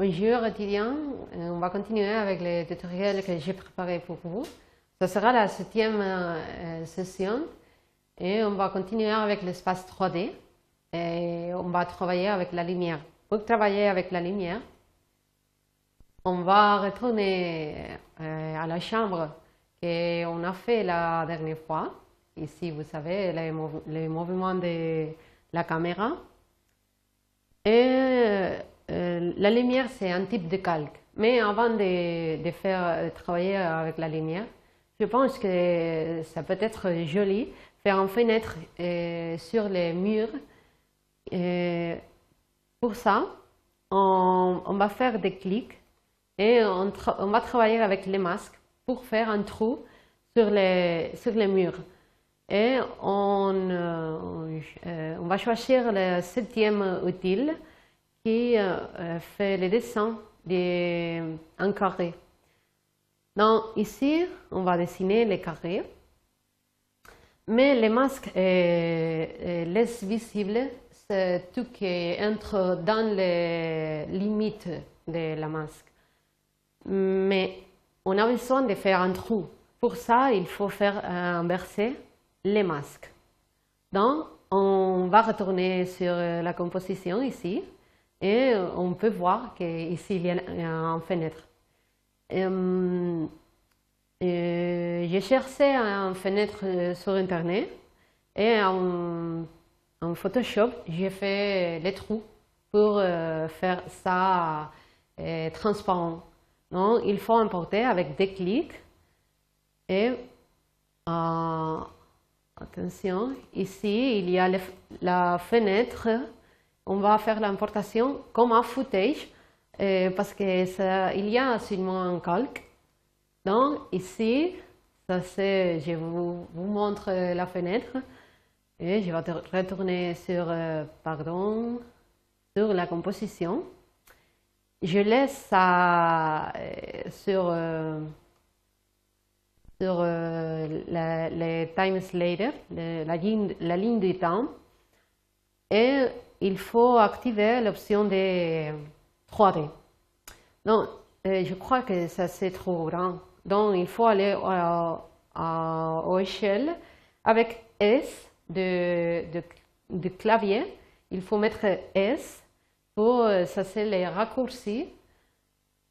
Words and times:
Bonjour 0.00 0.46
étudiants, 0.46 0.94
Euh, 1.34 1.50
on 1.50 1.58
va 1.58 1.70
continuer 1.70 2.06
avec 2.08 2.40
les 2.40 2.64
tutoriels 2.66 3.20
que 3.24 3.36
j'ai 3.36 3.52
préparés 3.52 3.98
pour 3.98 4.16
vous. 4.22 4.44
Ce 5.00 5.08
sera 5.08 5.32
la 5.32 5.48
septième 5.48 6.00
euh, 6.00 6.86
session 6.86 7.40
et 8.16 8.44
on 8.44 8.52
va 8.52 8.68
continuer 8.68 9.10
avec 9.10 9.42
l'espace 9.42 9.84
3D 9.88 10.30
et 10.92 11.52
on 11.52 11.68
va 11.70 11.84
travailler 11.84 12.28
avec 12.28 12.52
la 12.52 12.62
lumière. 12.62 13.00
Pour 13.28 13.44
travailler 13.44 13.88
avec 13.88 14.12
la 14.12 14.20
lumière, 14.20 14.60
on 16.24 16.42
va 16.42 16.78
retourner 16.78 17.74
euh, 18.20 18.62
à 18.62 18.68
la 18.68 18.78
chambre 18.78 19.30
qu'on 19.82 20.44
a 20.44 20.52
fait 20.52 20.84
la 20.84 21.26
dernière 21.26 21.58
fois. 21.58 21.92
Ici, 22.36 22.70
vous 22.70 22.84
savez, 22.84 23.32
les, 23.32 23.52
les 23.88 24.06
mouvements 24.08 24.54
de 24.54 25.08
la 25.52 25.64
caméra. 25.64 26.12
Et 27.64 28.58
la 29.38 29.50
lumière, 29.50 29.86
c'est 29.90 30.10
un 30.10 30.24
type 30.24 30.48
de 30.48 30.56
calque. 30.56 31.00
Mais 31.16 31.40
avant 31.40 31.70
de, 31.70 32.50
faire 32.62 32.82
euh, 32.84 33.10
travailler 33.10 33.56
avec 33.56 33.98
la 33.98 34.08
lumière, 34.08 34.44
je 35.00 35.06
pense 35.06 35.38
que 35.38 36.22
ça 36.24 36.42
peut 36.42 36.58
être 36.60 37.04
joli 37.06 37.48
faire 37.82 37.98
une 38.00 38.08
fenêtre 38.08 38.56
euh, 38.80 39.38
sur 39.38 39.68
les 39.68 39.92
murs. 39.92 40.34
Et 41.30 41.94
pour 42.80 42.94
ça, 42.94 43.26
on, 43.90 44.74
va 44.74 44.88
faire 44.88 45.18
des 45.18 45.34
clics 45.36 45.78
et 46.38 46.62
on, 46.64 46.90
va 47.26 47.40
travailler 47.40 47.80
avec 47.80 48.06
les 48.06 48.18
masques 48.18 48.58
pour 48.86 49.04
faire 49.04 49.30
un 49.30 49.42
trou 49.42 49.84
sur 50.36 50.50
les, 50.50 51.12
sur 51.14 51.32
les 51.32 51.46
murs. 51.46 51.80
Et 52.48 52.78
euh, 52.78 54.60
euh, 54.86 55.16
on 55.20 55.26
va 55.26 55.36
choisir 55.36 55.92
le 55.92 56.20
septième 56.22 57.00
outil 57.04 57.50
euh, 58.56 58.78
euh, 58.98 59.20
fait 59.20 59.56
le 59.56 59.68
dessin 59.68 60.18
d'un 60.44 61.72
carré. 61.72 62.14
Donc 63.36 63.64
ici, 63.76 64.24
on 64.50 64.62
va 64.62 64.76
dessiner 64.76 65.24
les 65.24 65.40
carrés. 65.40 65.82
Mais 67.46 67.74
les 67.74 67.88
masques 67.88 68.30
euh, 68.36 69.26
euh, 69.40 69.64
laissent 69.64 70.04
visible 70.04 70.60
tout 71.54 71.64
qui 71.72 72.16
entre 72.20 72.78
dans 72.84 73.16
les 73.16 74.04
limites 74.06 74.68
de 75.06 75.40
la 75.40 75.48
masque. 75.48 75.86
Mais 76.84 77.62
on 78.04 78.18
a 78.18 78.26
besoin 78.26 78.62
de 78.62 78.74
faire 78.74 79.00
un 79.00 79.12
trou. 79.12 79.46
Pour 79.80 79.96
ça, 79.96 80.32
il 80.32 80.46
faut 80.46 80.68
faire 80.68 81.02
inverser 81.06 81.96
les 82.44 82.62
masques. 82.62 83.10
Donc, 83.90 84.26
on 84.50 85.08
va 85.10 85.22
retourner 85.22 85.86
sur 85.86 86.14
la 86.14 86.52
composition 86.52 87.22
ici 87.22 87.62
et 88.20 88.52
euh, 88.54 88.68
on 88.76 88.94
peut 88.94 89.08
voir 89.10 89.54
qu'ici 89.54 90.16
il 90.16 90.26
y 90.26 90.30
a 90.30 90.34
une 90.34 91.00
fenêtre. 91.02 91.46
Euh, 92.32 93.26
J'ai 94.20 95.20
cherché 95.20 95.64
une 95.64 96.14
fenêtre 96.14 96.60
euh, 96.64 96.94
sur 96.94 97.12
Internet 97.12 97.70
et 98.36 98.60
en, 98.62 99.44
Photoshop, 100.14 100.70
j'ai 100.88 101.10
fait 101.10 101.80
les 101.80 101.92
trous 101.92 102.22
pour 102.70 103.00
faire 103.48 103.82
ça 103.88 104.70
transparent. 105.52 106.22
Donc, 106.70 107.00
il 107.04 107.18
faut 107.18 107.34
importer 107.34 107.84
avec 107.84 108.16
des 108.16 108.32
clics 108.32 108.74
et 109.88 110.12
attention, 112.56 113.34
ici 113.54 114.20
il 114.20 114.30
y 114.30 114.38
a 114.38 114.48
la 115.02 115.38
fenêtre. 115.38 116.08
On 116.90 116.96
va 116.96 117.18
faire 117.18 117.38
l'importation 117.38 118.22
comme 118.32 118.52
un 118.52 118.62
footage 118.62 119.28
euh, 119.78 120.08
parce 120.10 120.32
que 120.32 121.14
il 121.18 121.28
y 121.28 121.36
a 121.36 121.58
seulement 121.58 122.00
un 122.00 122.18
calque. 122.18 122.64
Donc 123.44 123.80
ici, 123.92 124.54
ça 125.06 125.20
c'est, 125.20 125.80
je 125.80 125.92
vous, 125.92 126.46
montre 126.54 127.10
la 127.10 127.46
fenêtre 127.46 127.98
et 128.80 129.02
je 129.02 129.12
vais 129.12 129.58
retourner 129.58 130.14
sur, 130.14 130.46
euh, 130.48 130.84
pardon, 131.04 131.78
sur 132.56 132.72
la 132.72 132.86
composition. 132.86 133.64
Je 134.80 135.00
laisse 135.00 135.46
ça 135.50 136.54
euh, 136.56 137.10
sur, 137.10 137.48
euh, 137.50 138.00
sur 139.78 140.00
la, 140.00 141.66
time 141.66 142.00
slider, 142.00 142.52
la, 142.70 143.16
ligne, 143.18 143.54
la 143.60 143.76
ligne 143.76 144.00
du 144.00 144.16
temps. 144.16 144.46
Et 145.70 146.06
il 146.40 146.58
faut 146.58 146.96
activer 146.98 147.60
l'option 147.60 148.04
de 148.04 148.72
3D. 149.26 149.68
Donc, 150.64 150.88
euh, 151.26 151.44
je 151.44 151.54
crois 151.54 151.82
que 151.82 152.08
ça 152.08 152.28
c'est 152.28 152.50
trop 152.50 152.86
grand. 152.86 153.20
Donc, 153.44 153.76
il 153.76 153.86
faut 153.86 154.06
aller 154.06 154.36
à, 154.44 155.00
à- 155.34 156.02
aux 156.06 156.18
échelles 156.18 156.74
avec 157.24 157.64
S 157.80 158.28
de, 158.50 159.24
de, 159.32 159.42
de 159.90 160.08
clavier. 160.08 160.64
Il 161.10 161.22
faut 161.22 161.38
mettre 161.38 161.64
S 161.94 162.42
pour, 162.94 163.22
euh, 163.22 163.46
ça 163.46 163.64
c'est 163.64 163.84
les 163.86 164.06
raccourcis 164.06 164.88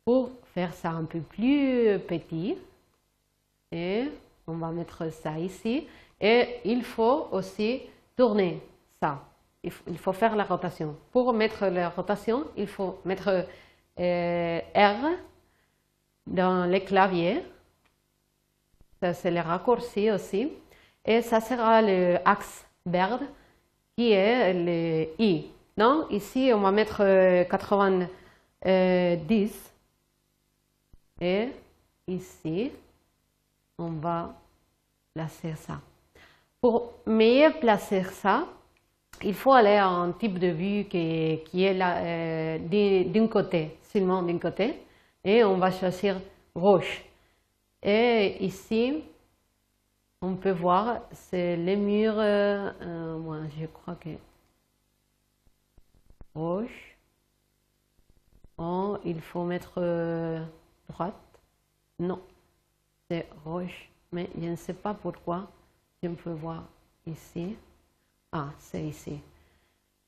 pour 0.05 0.31
faire 0.55 0.73
ça 0.73 0.89
un 0.89 1.03
peu 1.05 1.19
plus 1.19 1.99
petit. 2.07 2.57
Et 3.71 4.09
on 4.47 4.53
va 4.57 4.71
mettre 4.71 5.11
ça 5.11 5.37
ici. 5.39 5.87
Et 6.19 6.57
il 6.66 6.83
faut 6.83 7.27
aussi 7.31 7.81
tourner 8.16 8.61
ça. 8.99 9.23
Il 9.63 9.97
faut, 9.97 10.13
faire 10.13 10.35
la 10.35 10.44
rotation. 10.44 10.95
Pour 11.12 11.34
mettre 11.34 11.66
la 11.68 11.90
rotation, 11.90 12.45
il 12.56 12.68
faut 12.68 13.00
mettre 13.03 13.45
euh, 14.00 14.59
R 14.75 15.09
dans 16.25 16.66
les 16.66 16.84
claviers. 16.84 17.44
Ça, 19.01 19.13
c'est 19.13 19.31
le 19.31 19.41
raccourci 19.41 20.12
aussi. 20.12 20.51
Et 21.03 21.22
ça 21.22 21.41
sera 21.41 21.81
le 21.81 22.17
axe 22.23 22.66
vert 22.85 23.19
qui 23.96 24.12
est 24.12 24.53
le 24.53 25.22
I. 25.22 25.47
Donc, 25.75 26.12
ici, 26.12 26.51
on 26.53 26.59
va 26.59 26.72
mettre 26.72 27.01
euh, 27.01 27.44
90. 27.44 29.73
Et 31.19 31.50
ici, 32.07 32.72
on 33.78 33.90
va 33.90 34.34
placer 35.13 35.56
ça. 35.56 35.81
Pour 36.62 36.94
mieux 37.06 37.51
placer 37.59 38.03
ça, 38.03 38.47
il 39.23 39.33
faut 39.33 39.53
aller 39.53 39.75
à 39.75 39.88
un 39.88 40.11
type 40.11 40.39
de 40.39 40.47
vue 40.47 40.85
qui, 40.85 41.63
est 41.63 41.73
là, 41.73 41.97
euh, 41.97 43.03
d'un 43.03 43.28
côté, 43.28 43.78
seulement 43.81 44.22
d'un 44.22 44.38
côté, 44.38 44.81
et 45.23 45.44
on 45.44 45.57
va 45.57 45.72
choisir 45.72 46.19
gauche. 46.55 47.03
Et 47.81 48.38
ici, 48.44 49.03
on 50.22 50.35
peut 50.35 50.51
voir, 50.51 51.01
c'est 51.11 51.55
les 51.55 51.75
murs, 51.75 52.17
euh, 52.17 52.72
euh, 52.81 53.17
moi 53.17 53.39
je 53.59 53.66
crois 53.67 53.95
que 53.95 54.09
gauche. 56.35 56.97
Oh, 58.57 58.97
il 59.05 59.22
faut 59.22 59.44
mettre 59.44 59.79
droite. 60.89 61.13
Non, 61.99 62.19
c'est 63.07 63.28
gauche, 63.45 63.89
mais 64.11 64.29
je 64.39 64.47
ne 64.47 64.55
sais 64.55 64.73
pas 64.73 64.94
pourquoi. 64.94 65.47
Je 66.01 66.09
peux 66.09 66.31
voir 66.31 66.63
ici. 67.05 67.55
Ah, 68.31 68.49
c'est 68.59 68.83
ici. 68.83 69.19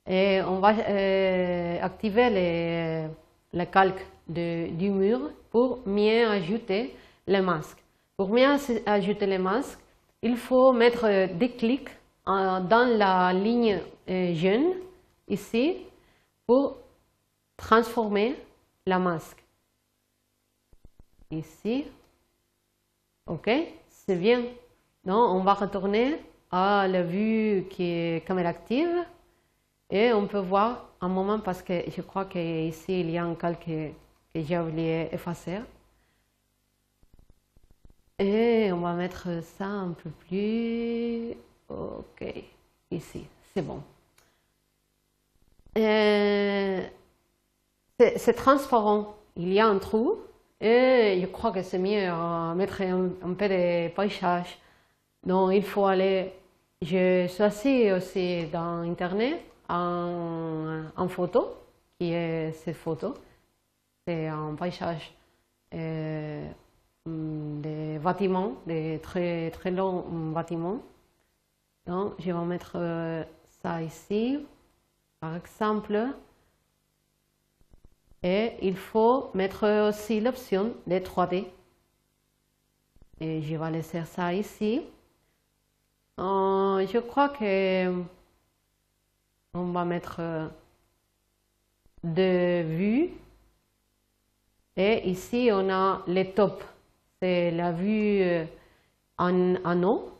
Et 0.06 0.41
on 0.41 0.59
va 0.59 0.74
euh, 0.74 1.81
activer 1.81 2.30
les, 2.30 3.07
le 3.53 3.66
calque 3.66 4.06
du 4.28 4.90
mur 4.91 5.31
pour 5.50 5.88
mieux 5.88 6.28
ajouter 6.28 6.96
les 7.28 7.41
masques. 7.41 7.84
Pour 8.18 8.29
mieux 8.29 8.47
ajouter 8.85 9.25
les 9.25 9.38
masques, 9.38 9.79
il 10.22 10.35
faut 10.35 10.74
mettre 10.74 11.06
euh, 11.06 11.28
des 11.28 11.52
clics 11.52 11.90
euh, 12.28 12.59
dans 12.59 12.97
la 12.97 13.32
ligne 13.34 13.79
euh, 14.09 14.34
jaune 14.34 14.73
ici 15.28 15.78
pour 16.46 16.78
transformer 17.55 18.35
la 18.85 18.99
masque. 18.99 19.44
Ici, 21.32 21.85
ok, 23.28 23.49
c'est 23.88 24.16
bien. 24.16 24.41
Donc, 25.05 25.29
on 25.35 25.44
va 25.44 25.53
retourner 25.53 26.20
à 26.51 26.87
la 26.87 27.03
vue 27.03 27.66
qui 27.69 27.84
est 27.84 28.25
caméra 28.25 28.49
active 28.49 29.05
et 29.90 30.13
on 30.13 30.28
peut 30.28 30.40
voir 30.40 30.90
un 31.01 31.07
moment 31.07 31.40
parce 31.40 31.61
que 31.61 31.84
je 31.90 32.01
crois 32.01 32.25
qu'ici 32.25 33.01
il 33.01 33.09
y 33.11 33.17
a 33.17 33.23
un 33.23 33.35
calque 33.35 33.66
que, 33.66 33.90
j'ai 34.35 34.57
oublié 34.59 35.13
effacer. 35.13 35.59
Et 38.19 38.72
on 38.72 38.81
va 38.81 38.93
mettre 38.93 39.41
ça 39.43 39.66
un 39.66 39.91
peu 39.91 40.09
plus. 40.09 41.34
Ok, 41.69 42.23
ici, 42.91 43.25
c'est 43.53 43.61
bon. 43.61 43.81
Euh, 45.78 46.81
c'est 47.97 48.34
transparent. 48.34 49.16
Il 49.35 49.53
y 49.53 49.59
a 49.59 49.67
un 49.67 49.78
trou 49.79 50.17
et 50.61 51.19
je 51.22 51.25
crois 51.28 51.51
que 51.51 51.63
c'est 51.63 51.79
mieux 51.79 52.07
à 52.09 52.53
mettre 52.55 52.81
un, 52.81 53.09
un 53.23 53.34
peu 53.34 53.47
de 53.47 53.87
paysage. 53.90 54.57
Donc 55.25 55.53
il 55.53 55.63
faut 55.63 55.85
aller. 55.85 56.34
Je 56.81 57.28
choisis 57.28 57.91
aussi 57.91 58.47
dans 58.47 58.90
Internet 58.90 59.41
en, 59.67 61.08
photo, 61.09 61.58
qui 61.99 62.14
est 62.14 62.53
cette 62.53 62.78
photo. 62.78 63.16
c'est 64.08 64.28
un 64.28 64.55
paysage 64.55 65.14
des 67.05 67.99
bâtiments, 68.02 68.53
des 68.66 68.99
très, 69.03 69.52
très 69.52 69.72
longs 69.72 70.31
bâtiments. 70.31 70.81
Donc, 71.85 72.14
je 72.17 72.31
vais 72.31 72.46
mettre 72.46 72.78
ça 73.61 73.82
ici, 73.82 74.40
par 75.20 75.35
exemple. 75.35 76.14
Et 78.23 78.53
il 78.61 78.78
faut 78.78 79.32
mettre 79.34 79.90
aussi 79.90 80.22
l'option 80.22 80.73
des 80.87 81.02
3D. 81.02 81.46
Et 83.20 83.41
je 83.41 83.58
vais 83.58 83.72
laisser 83.72 84.05
ça 84.05 84.34
ici. 84.34 84.82
Euh, 86.20 86.86
je 86.86 87.00
crois 87.00 87.30
que 87.30 88.04
on 89.54 89.72
va 89.72 89.86
mettre 89.86 90.52
deux 92.04 92.62
vues. 92.64 93.10
Et 94.76 95.10
ici, 95.10 95.50
on 95.52 95.70
a 95.70 96.02
les 96.08 96.32
tops. 96.32 96.66
C'est 97.22 97.52
la 97.52 97.72
vue 97.72 98.22
euh, 98.22 98.46
en 99.18 99.56
anneau. 99.64 100.12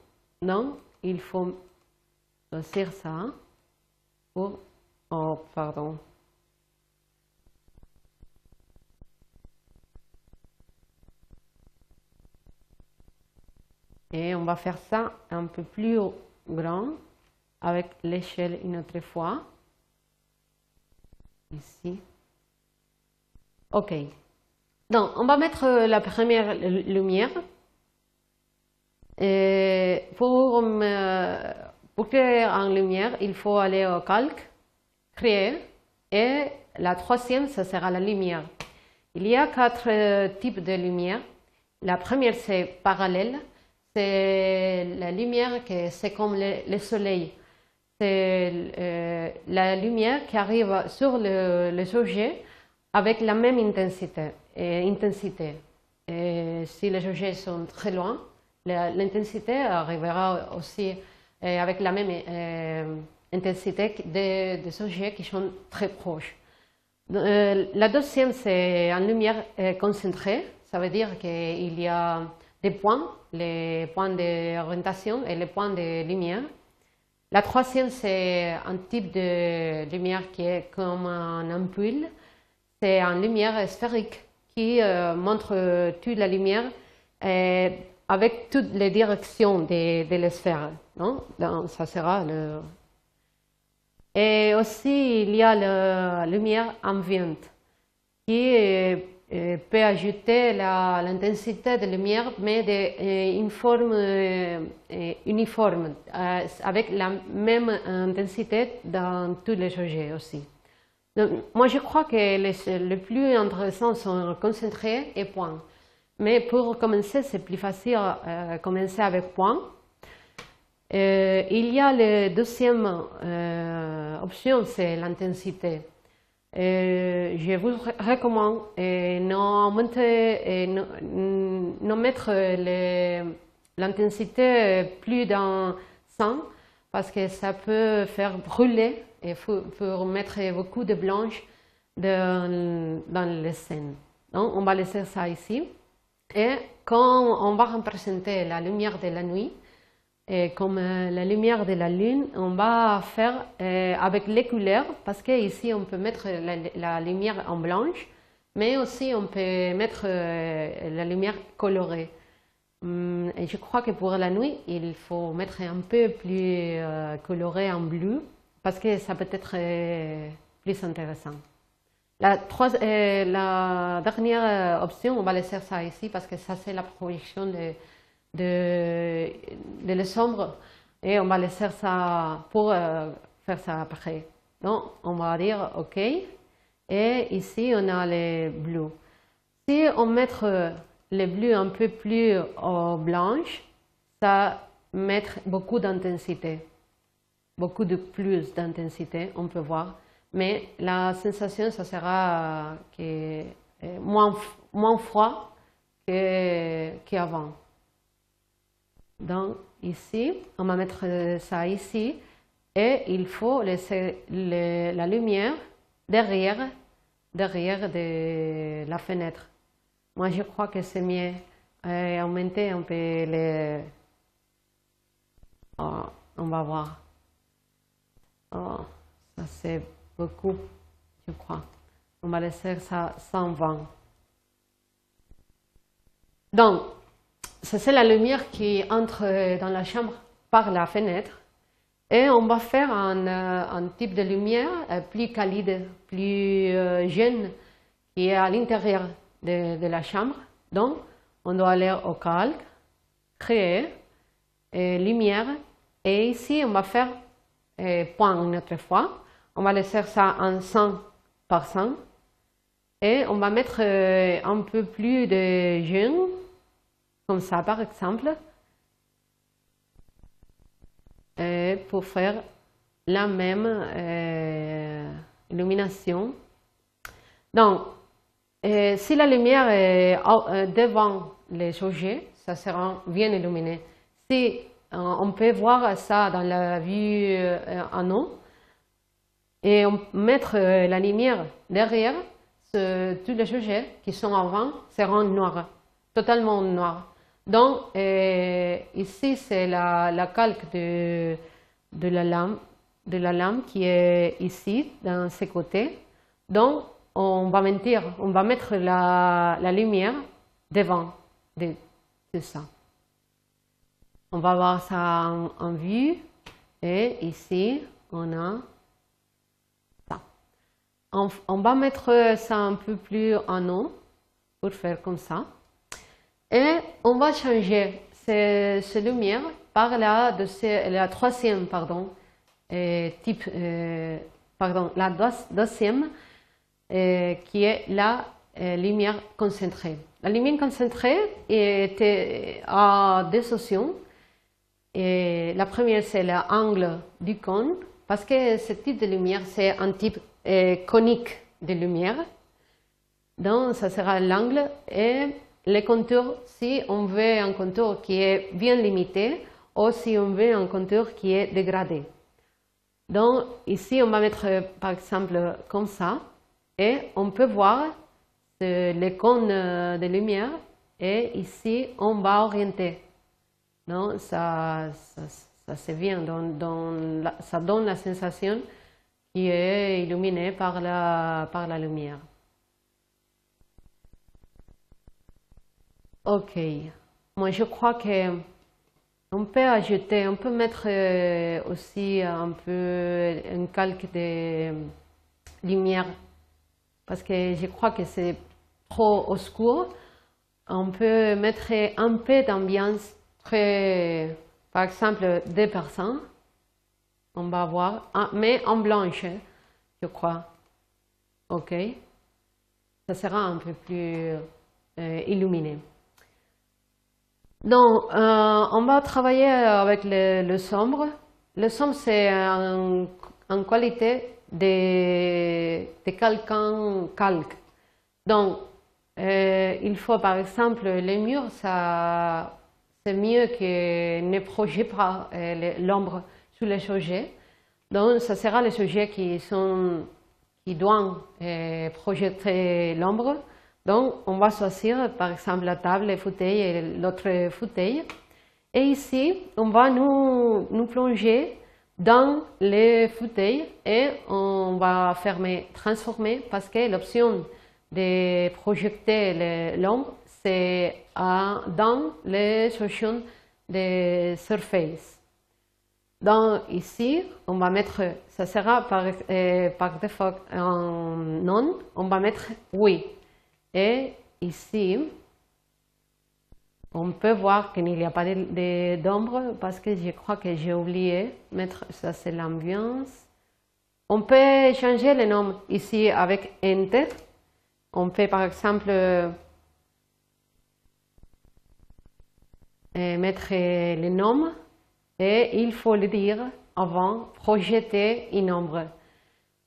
Donc, 0.42 0.78
il 1.04 1.20
faut 1.20 1.58
choisir 2.50 2.92
ça 2.94 3.28
pour... 4.34 4.60
Oh, 5.12 5.40
pardon. 5.54 5.98
Et 14.12 14.34
on 14.34 14.44
va 14.44 14.56
faire 14.56 14.78
ça 14.90 15.14
un 15.30 15.46
peu 15.46 15.62
plus 15.62 16.00
grand 16.48 16.88
avec 17.62 17.88
l'échelle 18.04 18.60
une 18.64 18.78
autre 18.78 19.00
fois. 19.02 19.44
Ici. 21.54 22.00
OK. 23.72 23.94
Donc, 24.90 25.12
on 25.16 25.26
va 25.26 25.38
mettre 25.38 25.86
la 25.86 26.02
première 26.02 26.56
lumière. 26.56 27.30
Pour, 30.18 30.64
pour 31.96 32.10
créer 32.10 32.46
en 32.46 32.70
lumière, 32.70 33.12
il 33.22 33.34
faut 33.36 33.58
aller 33.58 33.86
au 33.86 34.00
calque, 34.02 34.50
créer, 35.16 35.58
et 36.12 36.46
la 36.78 36.96
troisième, 36.96 37.48
ce 37.48 37.64
sera 37.64 37.92
la 37.92 38.00
lumière. 38.00 38.44
Il 39.14 39.28
y 39.28 39.36
a 39.36 39.48
quatre 39.48 40.40
types 40.40 40.64
de 40.64 40.74
lumière. 40.74 41.20
La 41.82 41.98
première, 41.98 42.36
c'est 42.36 42.80
parallèle 42.82 43.40
c'est 44.00 44.86
la 44.98 45.12
lumière 45.12 45.66
que 45.66 45.90
c'est 45.90 46.12
comme 46.12 46.36
le, 46.36 46.78
soleil. 46.78 47.32
C'est 48.00 48.52
euh, 48.78 49.30
la 49.48 49.76
lumière 49.76 50.26
qui 50.28 50.38
arrive 50.38 50.86
sur 50.88 51.18
le, 51.18 51.72
le 51.72 51.86
sujet 51.86 52.42
avec 52.94 53.20
la 53.20 53.34
même 53.34 53.60
intensité. 53.60 54.32
Et 54.56 54.88
intensité. 54.90 55.56
Si 56.08 56.90
les 56.90 57.08
objets 57.08 57.34
sont 57.34 57.66
très 57.66 57.92
loin, 57.92 58.20
l'intensité 58.66 59.56
arrivera 59.58 60.50
aussi 60.58 60.96
euh, 61.44 61.60
avec 61.60 61.80
la 61.82 61.92
même 61.92 62.10
euh, 62.10 62.96
intensité 63.32 63.96
des, 64.06 64.58
des, 64.58 64.82
objets 64.82 65.14
qui 65.14 65.24
sont 65.24 65.52
très 65.70 65.90
proches. 65.90 66.36
la 67.10 67.90
deuxième, 67.90 68.32
c'est 68.34 68.94
en 68.94 69.00
lumière 69.00 69.44
concentrée. 69.80 70.46
Ça 70.72 70.80
veut 70.80 70.90
dire 70.90 71.18
qu'il 71.20 71.80
y 71.80 71.88
a 71.88 72.22
des 72.62 72.72
points, 72.72 73.12
les 73.34 73.88
points 73.94 74.10
d'orientation 74.10 75.26
et 75.26 75.36
les 75.36 75.46
points 75.46 75.70
de 75.70 76.04
lumière. 76.08 76.44
La 77.32 77.42
troisième, 77.42 77.90
c'est 77.90 78.54
un 78.66 78.78
type 78.90 79.12
de 79.12 79.90
lumière 79.92 80.32
qui 80.32 80.44
est 80.44 80.70
comme 80.72 81.06
un 81.06 81.50
ampoule. 81.56 82.08
C'est 82.82 83.02
une 83.02 83.22
lumière 83.22 83.70
sphérique 83.70 84.24
qui 84.56 84.82
euh, 84.82 85.16
montre 85.16 85.92
toute 86.02 86.18
la 86.18 86.28
lumière 86.28 86.64
avec 88.08 88.50
toutes 88.50 88.74
les 88.74 88.90
directions 88.90 89.60
de, 89.60 90.10
de 90.10 90.16
la 90.16 90.30
sphère. 90.30 90.72
Non? 90.98 91.24
Ça 91.68 91.86
sera 91.86 92.24
le... 92.26 92.62
Et 94.16 94.56
aussi, 94.56 95.22
il 95.22 95.36
y 95.36 95.44
a 95.44 95.54
la 95.54 96.26
lumière 96.26 96.74
ambiante 96.84 97.52
qui 98.26 98.56
est 98.56 99.08
peut 99.30 99.84
ajouter 99.84 100.54
l'intensité 100.54 101.78
de 101.78 101.86
lumière, 101.86 102.32
mais 102.40 102.64
d'une 102.64 103.46
euh, 103.46 103.50
forme 103.50 103.92
euh, 103.94 104.60
uniforme, 105.26 105.94
avec 106.64 106.90
la 106.90 107.12
même 107.32 107.70
intensité 107.86 108.80
dans 108.84 109.36
tous 109.46 109.54
les 109.54 109.78
objets 109.78 110.14
aussi. 110.14 110.42
moi, 111.54 111.68
je 111.68 111.78
crois 111.78 112.06
que 112.06 112.16
les, 112.16 112.80
le 112.80 112.98
plus 112.98 113.36
intéressant 113.36 113.94
sont 113.94 114.36
concentrés 114.42 115.12
et 115.16 115.26
points. 115.26 115.62
Mais 116.18 116.40
pour 116.42 116.78
commencer, 116.80 117.22
c'est 117.22 117.40
plus 117.40 117.58
facile 117.58 118.00
de 118.26 118.58
commencer 118.58 119.02
avec 119.02 119.34
points. 119.36 119.62
il 120.92 121.74
y 121.74 121.80
a 121.80 121.94
la 121.94 122.30
deuxième 122.30 122.86
option, 124.24 124.66
c'est 124.66 124.96
l'intensité. 124.96 125.82
Euh, 126.58 127.36
je 127.38 127.54
vous 127.58 127.76
recommande 128.00 128.62
de 128.76 129.20
ne 131.86 131.96
mettre 131.96 132.32
l'intensité 133.78 134.86
plus 135.02 135.26
dans 135.28 135.76
100 136.18 136.38
parce 136.92 137.12
que 137.12 137.28
ça 137.28 137.54
peut 137.54 138.06
faire 138.06 138.38
brûler 138.40 139.04
et 139.22 139.36
pour 139.36 140.06
mettre 140.06 140.40
beaucoup 140.54 140.84
de 140.84 140.96
blanche 140.96 141.44
dans, 141.98 143.02
dans 143.08 143.44
les 143.44 143.54
scènes. 143.54 143.94
Donc, 144.34 144.56
on 144.56 144.62
va 144.62 144.74
laisser 144.74 145.06
ça 145.06 145.28
ici. 145.28 145.64
Et 146.36 146.56
quand 146.86 147.48
on 147.48 147.56
va 147.56 147.66
représenter 147.66 148.46
la 148.46 148.62
lumière 148.62 149.00
de 149.00 149.08
la 149.08 149.24
nuit, 149.24 149.52
et 150.30 150.52
comme 150.52 150.78
euh, 150.78 151.10
la 151.10 151.26
lumière 151.26 151.66
de 151.66 151.74
la 151.74 151.90
lune, 151.90 152.28
on 152.36 152.52
va 152.52 153.02
faire 153.16 153.46
euh, 153.62 153.96
avec 154.00 154.28
les 154.28 154.46
couleurs, 154.46 154.86
parce 155.04 155.24
qu'ici 155.24 155.74
on 155.74 155.86
peut 155.86 155.98
mettre 155.98 156.28
la, 156.76 157.02
lumière 157.02 157.46
en 157.48 157.58
blanche, 157.58 158.08
mais 158.56 158.78
aussi 158.78 159.12
on 159.16 159.26
peut 159.26 159.74
mettre 159.74 160.02
euh, 160.06 160.90
la 160.96 161.04
lumière 161.04 161.34
colorée. 161.58 162.12
Hum, 162.84 163.32
et 163.38 163.48
je 163.48 163.58
crois 163.58 163.82
que 163.82 163.90
pour 163.92 164.12
la 164.12 164.30
nuit, 164.30 164.56
il 164.68 164.94
faut 164.94 165.34
mettre 165.34 165.62
un 165.62 165.82
peu 165.82 166.10
plus 166.10 166.78
coloré 167.24 167.72
en 167.72 167.80
bleu, 167.82 168.24
parce 168.62 168.80
que 168.80 169.00
ça 169.00 169.16
peut 169.16 169.28
être 169.32 169.56
plus 170.62 170.84
intéressant. 170.84 171.32
La, 172.20 172.38
dernière 174.04 174.84
option, 174.84 175.20
on 175.20 175.24
va 175.24 175.34
laisser 175.34 175.60
ça 175.62 175.84
ici, 175.84 176.10
parce 176.10 176.28
que 176.28 176.38
ça 176.38 176.56
c'est 176.56 176.74
la 176.74 176.84
projection 176.84 177.48
de 177.48 177.74
de, 178.34 179.32
de 179.84 179.94
les 179.94 180.06
sombres 180.06 180.56
et 181.02 181.20
on 181.20 181.26
va 181.26 181.38
laisser 181.38 181.70
ça 181.70 182.46
pour 182.52 182.72
euh, 182.72 183.12
faire 183.46 183.60
ça 183.60 183.82
après. 183.82 184.28
Donc, 184.62 184.84
on 185.04 185.14
va 185.14 185.38
dire 185.38 185.72
OK. 185.78 185.98
Et 185.98 187.36
ici, 187.36 187.72
on 187.76 187.88
a 187.88 188.06
les 188.06 188.50
bleus. 188.50 188.92
Si 189.68 189.86
on 189.96 190.08
met 190.08 190.28
les 191.12 191.28
bleus 191.28 191.56
un 191.56 191.68
peu 191.68 191.88
plus 191.88 192.38
au 192.62 192.98
blanche, 192.98 193.64
ça 194.22 194.68
met 194.94 195.24
beaucoup 195.46 195.80
d'intensité, 195.80 196.66
beaucoup 197.58 197.86
de 197.86 197.96
plus 197.96 198.54
d'intensité, 198.54 199.32
on 199.36 199.48
peut 199.48 199.60
voir. 199.60 199.96
Mais 200.34 200.70
la 200.80 201.14
sensation, 201.14 201.72
ça 201.72 201.84
sera 201.84 202.74
que, 202.98 203.44
euh, 203.84 204.00
moins, 204.02 204.36
moins 204.74 204.98
froid 204.98 205.56
qu'avant. 206.08 207.52
Donc 209.20 209.58
ici, 209.82 210.34
on 210.58 210.66
va 210.66 210.76
mettre 210.76 211.06
ça 211.40 211.68
ici 211.68 212.16
et 212.76 213.04
il 213.08 213.28
faut 213.28 213.62
laisser 213.62 214.24
la 214.30 215.08
lumière 215.08 215.54
derrière, 216.08 216.70
derrière 217.34 217.90
de 217.90 218.86
la 218.90 218.98
fenêtre. 218.98 219.50
Moi, 220.16 220.30
je 220.30 220.44
crois 220.44 220.68
que 220.68 220.82
c'est 220.82 221.02
mieux 221.02 221.34
euh, 221.86 222.24
augmenter 222.24 222.72
un 222.72 222.82
peu 222.82 222.94
les... 222.94 223.82
Oh, 225.78 226.04
on 226.38 226.46
va 226.46 226.64
voir. 226.64 227.00
Oh, 228.52 228.80
ça 229.38 229.46
c'est 229.46 229.82
beaucoup, 230.18 230.56
je 231.28 231.34
crois. 231.34 231.62
On 232.22 232.30
va 232.30 232.40
laisser 232.40 232.80
ça 232.80 233.16
120. 233.18 233.88
Donc, 236.52 236.82
c'est 237.62 237.92
la 237.92 238.04
lumière 238.04 238.50
qui 238.52 238.84
entre 238.90 239.60
dans 239.60 239.70
la 239.70 239.84
chambre 239.84 240.14
par 240.50 240.72
la 240.72 240.86
fenêtre. 240.86 241.40
Et 242.12 242.28
on 242.30 242.48
va 242.48 242.58
faire 242.58 242.92
un, 242.92 243.28
euh, 243.28 243.88
type 243.98 244.16
de 244.16 244.24
lumière 244.24 244.70
euh, 244.90 245.00
plus 245.00 245.32
qualide, 245.32 245.86
plus 246.08 246.74
euh, 246.74 247.08
jeune, 247.08 247.52
qui 248.16 248.30
est 248.30 248.36
à 248.36 248.50
l'intérieur 248.50 249.04
de, 249.44 249.86
la 249.88 250.02
chambre. 250.02 250.36
Donc, 250.72 250.98
on 251.46 251.54
doit 251.54 251.70
aller 251.70 251.96
au 252.04 252.14
calque, 252.14 252.60
créer, 253.38 253.90
lumière, 254.74 255.46
et 256.04 256.30
ici, 256.30 256.64
on 256.66 256.72
va 256.72 256.84
faire 256.84 257.08
point 258.18 258.44
une 258.44 258.58
autre 258.58 258.76
fois. 258.78 259.24
On 259.56 259.62
va 259.62 259.72
laisser 259.72 260.04
ça 260.04 260.36
en 260.40 260.60
100 260.60 261.00
par 261.48 261.66
100. 261.66 261.92
Et 263.02 263.26
on 263.28 263.36
va 263.36 263.50
mettre 263.50 263.82
un 263.82 264.62
peu 264.62 264.84
plus 264.84 265.28
de 265.28 265.82
jaune, 265.86 266.28
comme 267.30 267.42
ça 267.42 267.62
par 267.62 267.80
exemple, 267.80 268.36
pour 271.90 272.04
faire 272.04 272.42
la 273.06 273.28
même 273.28 273.68
euh, 273.68 275.12
illumination. 275.52 276.34
Donc, 277.54 277.82
euh, 278.66 278.98
si 278.98 279.16
la 279.16 279.28
lumière 279.28 279.70
est 279.70 280.18
devant 280.76 281.34
les 281.52 281.72
sujets, 281.72 282.28
ça 282.34 282.56
sera 282.56 283.04
bien 283.06 283.32
illuminé. 283.32 283.80
Si 284.28 284.62
on 284.92 285.32
peut 285.32 285.52
voir 285.52 285.96
ça 286.00 286.32
dans 286.32 286.42
la 286.42 286.80
vue 286.80 287.38
en 287.94 288.10
haut, 288.10 288.40
et 289.62 289.86
mettre 290.14 290.58
la 290.58 291.00
lumière 291.00 291.46
derrière, 291.70 292.16
tous 292.72 293.36
les 293.36 293.46
sujets 293.46 293.98
qui 294.04 294.14
sont 294.14 294.34
avant 294.34 294.72
seront 294.90 295.24
noirs, 295.24 295.68
totalement 296.16 296.64
noirs. 296.64 297.06
Donc, 297.50 297.96
euh, 297.96 298.78
ici, 298.94 299.36
c'est 299.36 299.66
la, 299.66 300.32
calque 300.36 300.72
de, 300.72 301.36
la 301.92 302.24
lampe, 302.24 302.60
de 303.08 303.18
la 303.18 303.34
lampe 303.34 303.66
qui 303.66 303.86
est 303.86 304.36
ici, 304.40 304.92
dans 305.02 305.32
ces 305.32 305.48
côtés. 305.48 305.98
Donc, 306.48 306.84
on 307.16 307.50
va 307.50 307.64
mentir, 307.64 308.04
on 308.20 308.30
va 308.30 308.44
mettre 308.44 308.76
la, 308.76 309.72
lumière 309.72 310.14
devant 310.70 311.12
de, 311.58 311.74
ça. 312.40 312.62
On 314.32 314.38
va 314.38 314.54
voir 314.54 314.84
ça 314.84 315.32
en, 315.60 315.72
vue. 315.72 316.18
Et 316.84 317.18
ici, 317.26 317.82
on 318.12 318.32
a 318.32 318.58
on, 321.12 321.58
va 321.58 321.74
mettre 321.74 322.36
ça 322.38 322.58
un 322.58 322.76
peu 322.76 322.96
plus 322.96 323.36
en 323.48 323.68
haut 323.70 323.92
pour 324.62 324.72
faire 324.72 325.02
comme 325.02 325.18
ça. 325.18 325.46
Et 326.52 326.78
on 327.04 327.16
va 327.18 327.32
changer 327.32 328.02
ces, 328.26 329.02
lumières 329.02 329.42
par 329.74 329.98
la, 329.98 330.36
troisième, 331.08 331.68
pardon, 331.68 332.10
type, 332.70 333.44
euh, 333.54 334.18
pardon, 334.58 334.92
la 334.96 335.12
deuxième, 335.52 336.10
euh, 336.92 337.36
qui 337.46 337.64
est 337.64 337.86
la 337.88 338.26
euh, 338.60 338.76
lumière 338.78 339.16
concentrée. 339.38 339.98
La 340.24 340.30
lumière 340.30 340.58
concentrée 340.60 341.20
était 341.48 342.62
à 342.66 343.30
deux 343.32 343.54
options. 343.54 343.94
Et 344.96 345.54
la 345.56 345.68
première, 345.68 346.04
c'est 346.04 346.24
l'angle 346.24 347.00
du 347.22 347.38
cône, 347.38 347.76
parce 348.08 348.26
que 348.26 348.58
ce 348.58 348.74
type 348.74 349.00
de 349.00 349.06
lumière, 349.06 349.42
c'est 349.46 349.78
un 349.78 349.92
type 349.92 350.18
conique 350.88 351.38
de 351.62 351.74
lumière. 351.76 352.26
Donc, 353.38 353.76
ça 353.76 353.92
sera 353.92 354.20
l'angle 354.20 354.70
et 354.92 355.28
les 355.70 355.84
contours 355.84 356.36
si 356.46 356.82
on 356.90 357.06
veut 357.06 357.38
un 357.40 357.54
contour 357.54 358.02
qui 358.02 358.22
est 358.22 358.50
bien 358.54 358.76
limité 358.76 359.46
ou 359.76 359.92
si 359.92 360.18
on 360.18 360.32
veut 360.32 360.56
un 360.56 360.66
contour 360.66 361.14
qui 361.14 361.34
est 361.34 361.54
dégradé. 361.54 362.04
Donc, 363.08 363.46
ici, 363.68 364.02
on 364.04 364.10
va 364.10 364.20
mettre 364.20 364.46
par 364.80 364.92
exemple 364.92 365.58
comme 365.68 365.88
ça 365.88 366.22
et 366.78 367.10
on 367.16 367.30
peut 367.32 367.46
voir 367.46 367.86
les 368.60 369.16
cônes 369.18 369.48
de 369.48 370.08
lumière 370.08 370.50
et 371.00 371.38
ici, 371.38 371.88
on 371.98 372.16
va 372.16 372.44
orienter. 372.44 373.00
Donc, 373.88 374.20
ça, 374.20 374.92
ça, 374.94 375.76
c'est 375.76 375.94
bien, 375.94 376.24
ça 377.42 377.60
donne 377.60 377.86
la 377.86 377.96
sensation 377.96 378.60
qui 379.34 379.48
est 379.48 380.04
illuminé 380.04 380.52
par 380.52 380.82
la, 380.82 381.48
par 381.52 381.68
la 381.68 381.78
lumière. 381.78 382.20
Ok. 386.30 386.60
Moi, 387.38 387.50
je 387.50 387.64
crois 387.64 387.96
que 387.96 388.38
on 389.32 389.46
peut 389.46 389.68
ajouter, 389.68 390.28
on 390.28 390.36
peut 390.36 390.52
mettre 390.52 390.84
euh, 390.86 391.60
aussi 391.66 392.22
un 392.22 392.52
peu 392.52 393.42
un 393.52 393.66
calque 393.66 394.06
de 394.14 394.72
lumière 395.64 396.06
parce 397.08 397.24
que 397.24 397.56
je 397.56 397.66
crois 397.66 397.90
que 397.90 398.06
c'est 398.06 398.36
trop 398.90 399.26
oscur. 399.32 399.90
On 400.68 400.92
peut 400.92 401.36
mettre 401.36 401.72
un 401.98 402.18
peu 402.18 402.44
d'ambiance 402.44 403.16
très, 403.44 404.38
par 404.72 404.84
exemple, 404.84 405.42
deux 405.48 405.68
personnes 405.68 406.20
on 407.36 407.50
va 407.50 407.66
voir, 407.66 408.10
ah, 408.14 408.30
mais 408.34 408.64
en 408.66 408.78
blanche, 408.78 409.26
je 410.02 410.08
crois. 410.08 410.46
OK 411.50 411.74
Ça 413.08 413.16
sera 413.16 413.40
un 413.40 413.58
peu 413.58 413.74
plus 413.74 414.36
euh, 415.00 415.24
illuminé. 415.26 415.80
Donc, 417.64 418.04
euh, 418.14 418.66
on 418.72 418.84
va 418.86 419.02
travailler 419.02 419.46
avec 419.46 420.02
le, 420.06 420.58
sombre. 420.58 421.08
Le 421.56 421.70
sombre, 421.70 421.94
c'est 421.94 422.32
en, 422.34 423.64
qualité 423.64 424.36
de, 424.52 425.86
de 426.06 426.12
calque. 426.12 427.58
Donc, 428.26 428.58
euh, 429.20 429.76
il 429.82 429.98
faut 429.98 430.20
par 430.20 430.38
exemple 430.38 430.88
les 430.88 431.18
murs, 431.18 431.52
ça, 431.52 432.58
c'est 433.06 433.14
mieux 433.14 433.48
que 433.48 434.22
ne 434.22 434.40
projette 434.40 434.96
pas 434.96 435.30
l'ombre 435.80 436.24
sur 436.52 436.66
les 436.66 436.80
sujets. 436.80 437.34
Donc, 437.92 438.22
ce 438.22 438.36
sera 438.36 438.62
les 438.62 438.72
sujets 438.72 439.10
qui, 439.10 439.40
sont, 439.40 440.06
qui 440.64 440.76
doivent 440.76 441.22
euh, 441.42 441.90
projeter 441.90 442.96
l'ombre. 442.96 443.38
Donc, 443.90 444.18
on 444.28 444.38
va 444.38 444.52
choisir 444.52 445.12
par 445.18 445.32
exemple 445.32 445.66
la 445.66 445.76
table, 445.76 446.06
le 446.06 446.16
fauteuil 446.16 446.60
et 446.60 446.82
l'autre 447.00 447.50
fauteuil. 447.50 448.04
Et 448.72 448.84
ici, 448.84 449.42
on 449.58 449.70
va 449.70 449.90
nous, 449.90 450.86
plonger 450.86 451.58
dans 451.98 452.42
les 452.62 453.08
fauteuils 453.08 453.66
et 453.84 454.10
on 454.30 454.78
va 454.80 455.16
fermer, 455.16 455.70
transformer 455.74 456.40
parce 456.52 456.70
que 456.70 456.88
l'option 456.88 457.48
de 457.92 458.50
projeter 458.50 459.76
l'ombre, 459.78 460.14
c'est 460.44 460.96
dans 461.16 462.14
les 462.26 462.70
solutions 462.70 463.24
de 463.68 464.36
surface. 464.36 465.20
Donc 466.22 466.62
ici, 466.70 467.24
on 467.48 467.58
va 467.58 467.72
mettre, 467.72 468.04
ça 468.28 468.46
sera 468.46 468.88
par, 468.88 469.04
euh, 469.32 469.70
par 469.80 469.98
défaut 469.98 470.36
en 470.54 471.16
non, 471.16 471.80
on 471.96 472.04
va 472.04 472.20
mettre 472.20 472.52
oui. 472.72 473.04
Et 473.74 474.14
ici, 474.42 475.00
on 476.94 477.12
peut 477.12 477.34
voir 477.34 477.72
qu'il 477.72 477.84
n'y 477.84 478.04
a 478.04 478.10
pas 478.10 478.26
d'ombre 478.26 479.56
parce 479.60 479.80
que 479.80 479.96
je 479.96 480.10
crois 480.12 480.38
que 480.38 480.56
j'ai 480.56 480.74
oublié 480.74 481.36
mettre, 481.52 481.86
ça 481.92 482.14
c'est 482.14 482.32
l'ambiance. 482.32 483.28
On 484.10 484.22
peut 484.24 484.74
changer 484.74 485.14
le 485.14 485.26
nom 485.26 485.62
ici 485.70 486.10
avec 486.10 486.54
Enter. 486.64 487.08
On 487.94 488.10
peut 488.10 488.28
par 488.28 488.42
exemple 488.44 488.90
euh, 488.90 489.30
mettre 492.96 493.50
le 493.52 494.10
nom 494.10 494.52
et 495.20 495.62
il 495.62 495.74
faut 495.74 495.96
le 495.96 496.08
dire 496.08 496.40
avant, 496.76 497.30
projeter 497.36 498.30
une 498.36 498.52
ombre. 498.52 498.86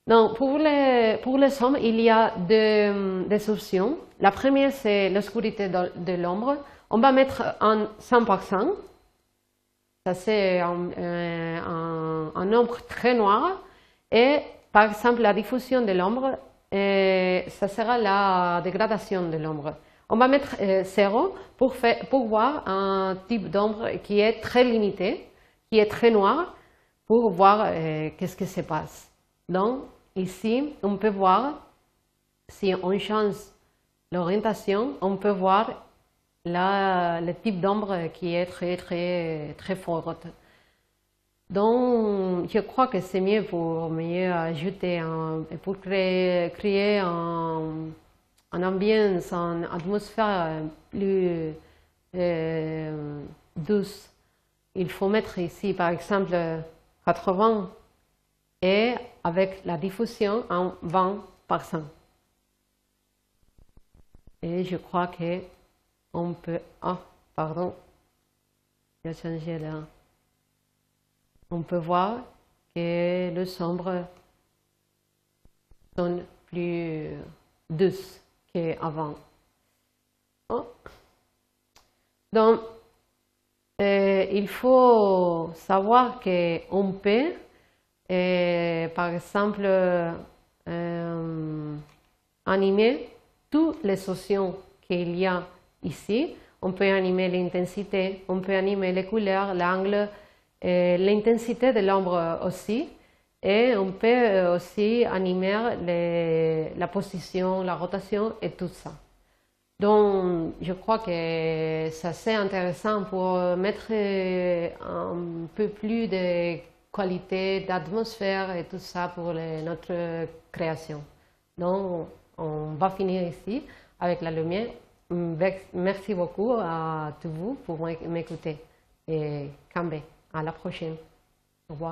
Donc, 0.06 0.36
pour 0.36 0.58
les, 0.58 1.18
pour 1.22 1.38
les 1.38 1.50
sommes, 1.50 1.78
il 1.80 2.00
y 2.00 2.10
a 2.10 2.32
deux, 2.36 3.24
des 3.28 3.50
options. 3.50 3.96
La 4.20 4.30
première, 4.30 4.72
c'est 4.72 5.10
l'obscurité 5.10 5.68
de, 5.68 6.12
l'ombre. 6.14 6.56
On 6.90 6.98
va 6.98 7.12
mettre 7.12 7.56
en 7.60 7.86
100%. 8.00 8.74
Ça, 10.04 10.14
c'est 10.14 10.60
un, 10.60 10.90
euh, 10.98 12.30
un, 12.34 12.52
ombre 12.52 12.78
très 12.88 13.14
noir. 13.14 13.62
Et, 14.10 14.40
par 14.72 14.84
exemple, 14.90 15.22
la 15.22 15.32
diffusion 15.32 15.82
de 15.82 15.92
l'ombre, 15.92 16.38
ça 16.72 17.68
sera 17.68 17.98
la 17.98 18.60
dégradation 18.62 19.28
de 19.28 19.36
l'ombre. 19.36 19.74
On 20.08 20.16
va 20.16 20.28
mettre 20.28 20.56
0 20.58 21.18
euh, 21.18 21.28
pour, 21.56 21.74
faire, 21.76 22.04
pour 22.10 22.26
voir 22.26 22.64
un 22.66 23.16
type 23.28 23.50
d'ombre 23.50 23.88
qui 24.02 24.20
est 24.20 24.40
très 24.40 24.64
limité 24.64 25.26
qui 25.72 25.78
est 25.78 25.86
très 25.86 26.10
noir 26.10 26.54
pour 27.06 27.30
voir 27.30 27.64
euh, 27.64 28.10
qu'est-ce 28.18 28.36
qui 28.36 28.46
se 28.46 28.60
passe. 28.60 29.10
Donc, 29.48 29.84
ici, 30.16 30.74
on 30.82 30.96
peut 30.96 31.08
voir, 31.08 31.54
si 32.48 32.74
on 32.82 32.98
change 32.98 33.36
l'orientation, 34.10 34.94
on 35.00 35.16
peut 35.16 35.30
voir 35.30 35.86
le 36.44 37.32
type 37.32 37.60
d'ombre 37.60 38.08
qui 38.12 38.34
est 38.34 38.46
très, 38.46 38.76
très, 38.76 39.54
très 39.58 39.76
forte. 39.76 40.26
Donc, 41.50 42.50
je 42.50 42.60
crois 42.60 42.86
que 42.86 43.00
c'est 43.00 43.20
mieux 43.20 43.44
pour 43.44 43.90
mieux 43.90 44.32
ajouter, 44.32 44.98
un, 44.98 45.44
pour 45.62 45.78
créer, 45.80 46.50
créer 46.50 46.98
un, 46.98 47.90
ambiance, 48.52 49.32
une 49.32 49.68
atmosphère 49.70 50.62
plus 50.90 51.54
euh, 52.14 53.22
douce 53.56 54.12
il 54.74 54.90
faut 54.90 55.08
mettre 55.08 55.38
ici, 55.38 55.74
par 55.74 55.90
exemple, 55.90 56.36
80 57.04 57.70
et 58.62 58.94
avec 59.24 59.64
la 59.64 59.76
diffusion 59.76 60.44
en 60.48 60.74
20%. 60.84 61.82
Et 64.42 64.64
je 64.64 64.76
crois 64.76 65.08
que 65.08 65.40
on 66.12 66.32
peut... 66.32 66.60
Ah, 66.80 66.98
pardon. 67.34 67.74
J'ai 69.04 69.14
changé 69.14 69.58
là. 69.58 69.82
On 71.50 71.62
peut 71.62 71.76
voir 71.76 72.20
que 72.74 73.32
le 73.34 73.44
sombre 73.44 74.06
sont 75.96 76.22
plus 76.46 77.10
douce 77.68 78.20
qu'avant. 78.52 79.14
Oh. 80.48 80.66
Donc, 82.32 82.60
euh, 83.80 84.26
il 84.30 84.48
faut 84.48 85.50
savoir 85.54 86.20
qu'on 86.20 86.92
peut, 86.92 87.32
euh, 88.12 88.88
par 88.88 89.08
exemple, 89.08 89.62
euh, 89.64 90.12
animer 92.44 93.08
toutes 93.50 93.82
les 93.82 94.08
options 94.08 94.56
qu'il 94.82 95.16
y 95.16 95.26
a 95.26 95.46
ici. 95.82 96.34
On 96.60 96.72
peut 96.72 96.90
animer 96.90 97.28
l'intensité, 97.28 98.22
on 98.28 98.40
peut 98.40 98.54
animer 98.54 98.92
les 98.92 99.06
couleurs, 99.06 99.54
l'angle, 99.54 100.08
l'intensité 100.62 101.72
de 101.72 101.80
l'ombre 101.80 102.40
aussi. 102.44 102.88
Et 103.42 103.74
on 103.76 103.90
peut 103.90 104.46
aussi 104.54 105.04
animer 105.04 106.70
la 106.76 106.86
position, 106.86 107.62
la 107.62 107.74
rotation 107.74 108.34
et 108.40 108.50
tout 108.50 108.68
ça. 108.68 108.92
Donc, 109.80 110.52
je 110.60 110.72
crois 110.72 111.00
que 111.00 111.88
ça 111.90 112.12
c'est 112.12 112.34
intéressant 112.34 113.02
pour 113.02 113.36
mettre 113.56 113.90
un 113.90 115.48
peu 115.56 115.66
plus 115.66 116.06
de 116.06 116.60
qualité 116.92 117.60
d'atmosphère 117.60 118.54
et 118.54 118.64
tout 118.64 118.78
ça 118.78 119.08
pour 119.14 119.32
notre 119.32 120.26
création. 120.50 121.02
Donc, 121.56 122.08
on 122.36 122.74
va 122.74 122.90
finir 122.90 123.22
ici 123.26 123.62
avec 123.98 124.20
la 124.20 124.30
lumière. 124.30 124.68
Merci 125.74 126.14
beaucoup 126.14 126.52
à 126.58 127.12
tous 127.20 127.28
vous 127.28 127.54
pour 127.66 127.78
m'écouter. 128.08 128.58
Et 129.08 129.48
Cambe, 129.72 130.00
à 130.32 130.42
la 130.42 130.52
prochaine. 130.52 130.96
Au 131.68 131.74
revoir. 131.74 131.90